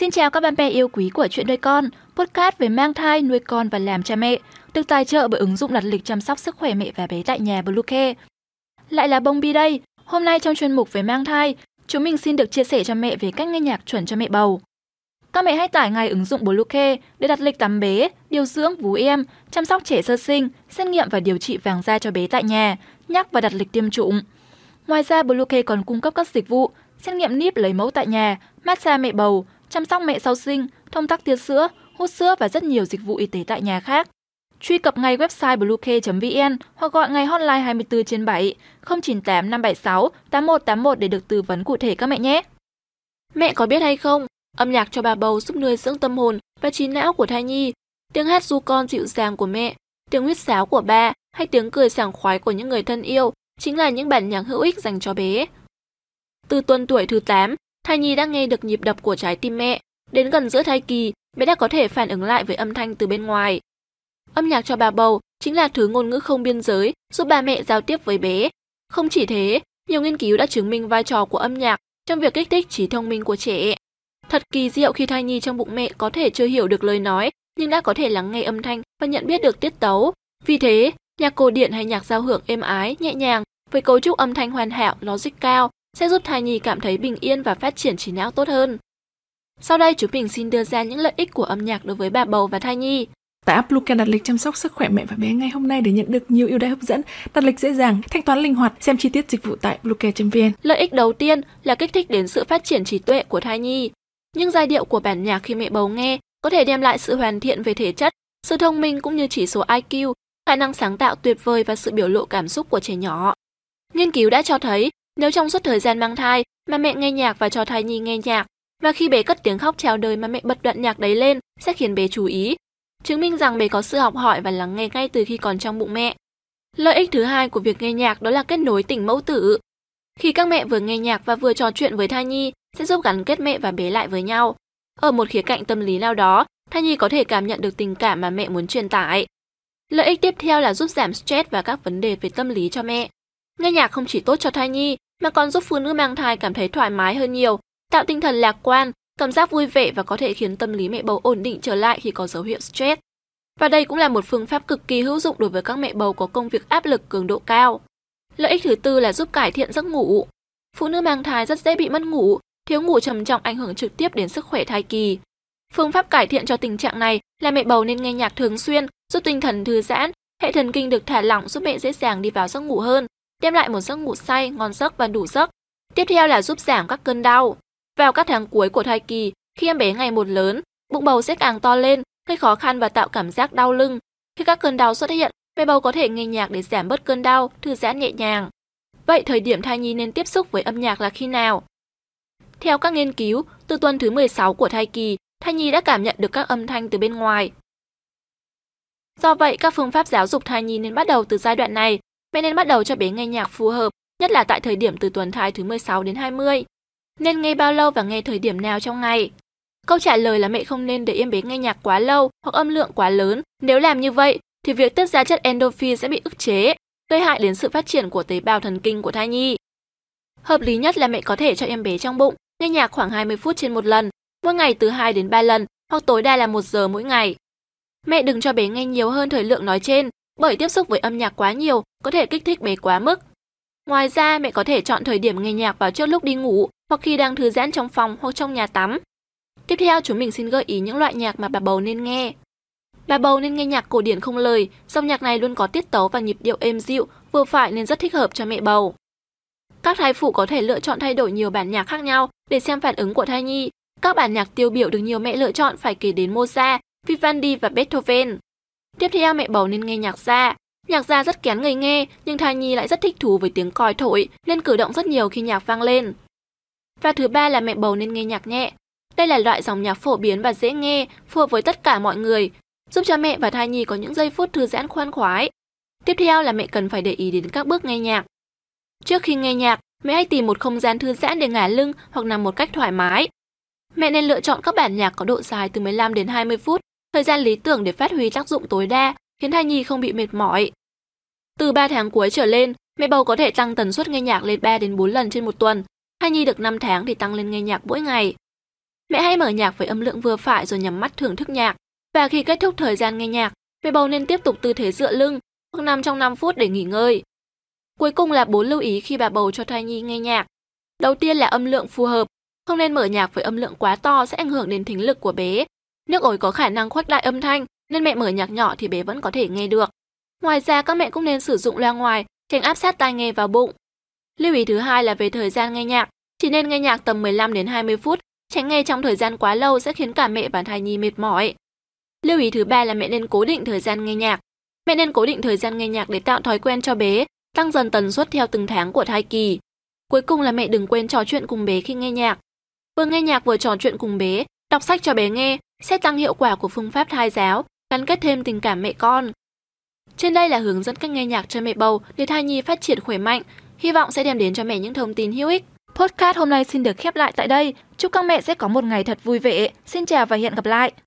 [0.00, 3.22] Xin chào các bạn bè yêu quý của chuyện nuôi con, podcast về mang thai,
[3.22, 4.38] nuôi con và làm cha mẹ,
[4.74, 7.22] được tài trợ bởi ứng dụng đặt lịch chăm sóc sức khỏe mẹ và bé
[7.22, 8.14] tại nhà Bluecare.
[8.90, 11.54] Lại là bông bi đây, hôm nay trong chuyên mục về mang thai,
[11.86, 14.28] chúng mình xin được chia sẻ cho mẹ về cách nghe nhạc chuẩn cho mẹ
[14.28, 14.60] bầu.
[15.32, 18.76] Các mẹ hãy tải ngay ứng dụng Bluecare để đặt lịch tắm bé, điều dưỡng
[18.76, 22.10] vú em, chăm sóc trẻ sơ sinh, xét nghiệm và điều trị vàng da cho
[22.10, 22.76] bé tại nhà,
[23.08, 24.20] nhắc và đặt lịch tiêm chủng.
[24.86, 28.06] Ngoài ra, Bluecare còn cung cấp các dịch vụ xét nghiệm níp lấy mẫu tại
[28.06, 31.68] nhà, massage mẹ bầu, chăm sóc mẹ sau sinh, thông tắc tiết sữa,
[31.98, 34.08] hút sữa và rất nhiều dịch vụ y tế tại nhà khác.
[34.60, 38.54] Truy cập ngay website bluek.vn hoặc gọi ngay hotline 24 trên 7
[38.86, 42.42] 098 576 8181 để được tư vấn cụ thể các mẹ nhé.
[43.34, 46.38] Mẹ có biết hay không, âm nhạc cho bà bầu giúp nuôi dưỡng tâm hồn
[46.60, 47.72] và trí não của thai nhi.
[48.12, 49.74] Tiếng hát du con dịu dàng của mẹ,
[50.10, 53.32] tiếng huýt sáo của ba hay tiếng cười sảng khoái của những người thân yêu
[53.58, 55.46] chính là những bản nhạc hữu ích dành cho bé.
[56.48, 59.58] Từ tuần tuổi thứ 8, thai nhi đã nghe được nhịp đập của trái tim
[59.58, 59.80] mẹ.
[60.12, 62.94] Đến gần giữa thai kỳ, bé đã có thể phản ứng lại với âm thanh
[62.94, 63.60] từ bên ngoài.
[64.34, 67.42] Âm nhạc cho bà bầu chính là thứ ngôn ngữ không biên giới giúp bà
[67.42, 68.48] mẹ giao tiếp với bé.
[68.88, 72.20] Không chỉ thế, nhiều nghiên cứu đã chứng minh vai trò của âm nhạc trong
[72.20, 73.74] việc kích thích trí thông minh của trẻ.
[74.28, 76.98] Thật kỳ diệu khi thai nhi trong bụng mẹ có thể chưa hiểu được lời
[76.98, 80.12] nói, nhưng đã có thể lắng nghe âm thanh và nhận biết được tiết tấu.
[80.44, 84.00] Vì thế, nhạc cổ điển hay nhạc giao hưởng êm ái, nhẹ nhàng với cấu
[84.00, 87.42] trúc âm thanh hoàn hảo, logic cao sẽ giúp thai nhi cảm thấy bình yên
[87.42, 88.78] và phát triển trí não tốt hơn.
[89.60, 92.10] Sau đây chúng mình xin đưa ra những lợi ích của âm nhạc đối với
[92.10, 93.06] bà bầu và thai nhi.
[93.46, 95.80] Tại app Luca đặt lịch chăm sóc sức khỏe mẹ và bé ngay hôm nay
[95.80, 97.02] để nhận được nhiều ưu đãi hấp dẫn,
[97.34, 100.52] đặt lịch dễ dàng, thanh toán linh hoạt, xem chi tiết dịch vụ tại bluecare.vn.
[100.62, 103.58] Lợi ích đầu tiên là kích thích đến sự phát triển trí tuệ của thai
[103.58, 103.90] nhi.
[104.36, 107.16] Nhưng giai điệu của bản nhạc khi mẹ bầu nghe có thể đem lại sự
[107.16, 108.12] hoàn thiện về thể chất,
[108.46, 110.12] sự thông minh cũng như chỉ số IQ,
[110.46, 113.34] khả năng sáng tạo tuyệt vời và sự biểu lộ cảm xúc của trẻ nhỏ.
[113.94, 114.90] Nghiên cứu đã cho thấy
[115.20, 117.98] nếu trong suốt thời gian mang thai mà mẹ nghe nhạc và cho thai nhi
[117.98, 118.46] nghe nhạc,
[118.82, 121.40] và khi bé cất tiếng khóc chào đời mà mẹ bật đoạn nhạc đấy lên
[121.60, 122.56] sẽ khiến bé chú ý,
[123.04, 125.58] chứng minh rằng bé có sự học hỏi và lắng nghe ngay từ khi còn
[125.58, 126.16] trong bụng mẹ.
[126.76, 129.58] Lợi ích thứ hai của việc nghe nhạc đó là kết nối tình mẫu tử.
[130.18, 133.04] Khi các mẹ vừa nghe nhạc và vừa trò chuyện với thai nhi sẽ giúp
[133.04, 134.56] gắn kết mẹ và bé lại với nhau.
[135.00, 137.76] Ở một khía cạnh tâm lý nào đó, thai nhi có thể cảm nhận được
[137.76, 139.26] tình cảm mà mẹ muốn truyền tải.
[139.88, 142.68] Lợi ích tiếp theo là giúp giảm stress và các vấn đề về tâm lý
[142.68, 143.08] cho mẹ.
[143.58, 146.36] Nghe nhạc không chỉ tốt cho thai nhi mà còn giúp phụ nữ mang thai
[146.36, 147.58] cảm thấy thoải mái hơn nhiều,
[147.92, 150.88] tạo tinh thần lạc quan, cảm giác vui vẻ và có thể khiến tâm lý
[150.88, 153.00] mẹ bầu ổn định trở lại khi có dấu hiệu stress.
[153.60, 155.92] Và đây cũng là một phương pháp cực kỳ hữu dụng đối với các mẹ
[155.92, 157.80] bầu có công việc áp lực cường độ cao.
[158.36, 160.26] Lợi ích thứ tư là giúp cải thiện giấc ngủ.
[160.76, 163.74] Phụ nữ mang thai rất dễ bị mất ngủ, thiếu ngủ trầm trọng ảnh hưởng
[163.74, 165.18] trực tiếp đến sức khỏe thai kỳ.
[165.74, 168.58] Phương pháp cải thiện cho tình trạng này là mẹ bầu nên nghe nhạc thường
[168.58, 170.10] xuyên, giúp tinh thần thư giãn,
[170.42, 173.06] hệ thần kinh được thả lỏng giúp mẹ dễ dàng đi vào giấc ngủ hơn,
[173.40, 175.50] đem lại một giấc ngủ say, ngon giấc và đủ giấc.
[175.94, 177.56] Tiếp theo là giúp giảm các cơn đau.
[177.98, 180.60] Vào các tháng cuối của thai kỳ, khi em bé ngày một lớn,
[180.92, 183.98] bụng bầu sẽ càng to lên, gây khó khăn và tạo cảm giác đau lưng.
[184.36, 187.04] Khi các cơn đau xuất hiện, mẹ bầu có thể nghe nhạc để giảm bớt
[187.04, 188.50] cơn đau, thư giãn nhẹ nhàng.
[189.06, 191.62] Vậy thời điểm thai nhi nên tiếp xúc với âm nhạc là khi nào?
[192.60, 196.02] Theo các nghiên cứu, từ tuần thứ 16 của thai kỳ, thai nhi đã cảm
[196.02, 197.52] nhận được các âm thanh từ bên ngoài.
[199.20, 201.74] Do vậy, các phương pháp giáo dục thai nhi nên bắt đầu từ giai đoạn
[201.74, 201.98] này.
[202.34, 203.92] Mẹ nên bắt đầu cho bé nghe nhạc phù hợp,
[204.22, 206.64] nhất là tại thời điểm từ tuần thai thứ 16 đến 20.
[207.20, 209.30] Nên nghe bao lâu và nghe thời điểm nào trong ngày?
[209.86, 212.52] Câu trả lời là mẹ không nên để em bé nghe nhạc quá lâu hoặc
[212.52, 213.42] âm lượng quá lớn.
[213.62, 216.74] Nếu làm như vậy, thì việc tiết ra chất endorphin sẽ bị ức chế,
[217.10, 219.56] gây hại đến sự phát triển của tế bào thần kinh của thai nhi.
[220.42, 223.10] Hợp lý nhất là mẹ có thể cho em bé trong bụng nghe nhạc khoảng
[223.10, 224.10] 20 phút trên một lần,
[224.44, 227.36] mỗi ngày từ 2 đến 3 lần hoặc tối đa là 1 giờ mỗi ngày.
[228.06, 230.98] Mẹ đừng cho bé nghe nhiều hơn thời lượng nói trên, bởi tiếp xúc với
[230.98, 233.20] âm nhạc quá nhiều có thể kích thích bé quá mức.
[233.88, 236.68] Ngoài ra, mẹ có thể chọn thời điểm nghe nhạc vào trước lúc đi ngủ
[236.88, 238.98] hoặc khi đang thư giãn trong phòng hoặc trong nhà tắm.
[239.66, 242.32] Tiếp theo, chúng mình xin gợi ý những loại nhạc mà bà bầu nên nghe.
[243.06, 245.90] Bà bầu nên nghe nhạc cổ điển không lời, dòng nhạc này luôn có tiết
[245.90, 248.94] tấu và nhịp điệu êm dịu, vừa phải nên rất thích hợp cho mẹ bầu.
[249.82, 252.60] Các thai phụ có thể lựa chọn thay đổi nhiều bản nhạc khác nhau để
[252.60, 253.70] xem phản ứng của thai nhi.
[254.02, 257.56] Các bản nhạc tiêu biểu được nhiều mẹ lựa chọn phải kể đến Mozart, Vivaldi
[257.56, 258.38] và Beethoven.
[259.00, 260.54] Tiếp theo mẹ bầu nên nghe nhạc gia.
[260.88, 263.70] Nhạc gia rất kén người nghe, nhưng thai nhi lại rất thích thú với tiếng
[263.70, 266.14] còi thổi, nên cử động rất nhiều khi nhạc vang lên.
[267.00, 268.72] Và thứ ba là mẹ bầu nên nghe nhạc nhẹ.
[269.16, 271.98] Đây là loại dòng nhạc phổ biến và dễ nghe, phù hợp với tất cả
[271.98, 272.50] mọi người,
[272.90, 275.50] giúp cho mẹ và thai nhi có những giây phút thư giãn khoan khoái.
[276.04, 278.24] Tiếp theo là mẹ cần phải để ý đến các bước nghe nhạc.
[279.04, 281.92] Trước khi nghe nhạc, mẹ hãy tìm một không gian thư giãn để ngả lưng
[282.10, 283.28] hoặc nằm một cách thoải mái.
[283.96, 286.80] Mẹ nên lựa chọn các bản nhạc có độ dài từ 15 đến 20 phút,
[287.12, 290.00] thời gian lý tưởng để phát huy tác dụng tối đa, khiến thai nhi không
[290.00, 290.70] bị mệt mỏi.
[291.58, 294.44] Từ 3 tháng cuối trở lên, mẹ bầu có thể tăng tần suất nghe nhạc
[294.44, 295.84] lên 3 đến 4 lần trên một tuần.
[296.20, 298.34] Thai nhi được 5 tháng thì tăng lên nghe nhạc mỗi ngày.
[299.08, 301.76] Mẹ hãy mở nhạc với âm lượng vừa phải rồi nhắm mắt thưởng thức nhạc.
[302.14, 303.52] Và khi kết thúc thời gian nghe nhạc,
[303.84, 305.38] mẹ bầu nên tiếp tục tư thế dựa lưng
[305.72, 307.22] hoặc nằm trong 5 phút để nghỉ ngơi.
[307.98, 310.46] Cuối cùng là bốn lưu ý khi bà bầu cho thai nhi nghe nhạc.
[311.02, 312.26] Đầu tiên là âm lượng phù hợp,
[312.66, 315.20] không nên mở nhạc với âm lượng quá to sẽ ảnh hưởng đến thính lực
[315.20, 315.64] của bé.
[316.10, 318.88] Nước ối có khả năng khuếch đại âm thanh nên mẹ mở nhạc nhỏ thì
[318.88, 319.90] bé vẫn có thể nghe được.
[320.42, 323.32] Ngoài ra các mẹ cũng nên sử dụng loa ngoài, tránh áp sát tai nghe
[323.32, 323.70] vào bụng.
[324.38, 326.08] Lưu ý thứ hai là về thời gian nghe nhạc,
[326.38, 328.18] chỉ nên nghe nhạc tầm 15 đến 20 phút,
[328.48, 331.18] tránh nghe trong thời gian quá lâu sẽ khiến cả mẹ và thai nhi mệt
[331.18, 331.54] mỏi.
[332.26, 334.40] Lưu ý thứ ba là mẹ nên cố định thời gian nghe nhạc.
[334.86, 337.24] Mẹ nên cố định thời gian nghe nhạc để tạo thói quen cho bé,
[337.56, 339.58] tăng dần tần suất theo từng tháng của thai kỳ.
[340.08, 342.38] Cuối cùng là mẹ đừng quên trò chuyện cùng bé khi nghe nhạc.
[342.96, 346.16] Vừa nghe nhạc vừa trò chuyện cùng bé, đọc sách cho bé nghe sẽ tăng
[346.16, 349.32] hiệu quả của phương pháp thai giáo, gắn kết thêm tình cảm mẹ con.
[350.16, 352.80] Trên đây là hướng dẫn cách nghe nhạc cho mẹ bầu để thai nhi phát
[352.80, 353.42] triển khỏe mạnh,
[353.78, 355.64] hy vọng sẽ đem đến cho mẹ những thông tin hữu ích.
[355.94, 357.74] Podcast hôm nay xin được khép lại tại đây.
[357.96, 359.68] Chúc các mẹ sẽ có một ngày thật vui vẻ.
[359.86, 360.92] Xin chào và hẹn gặp lại.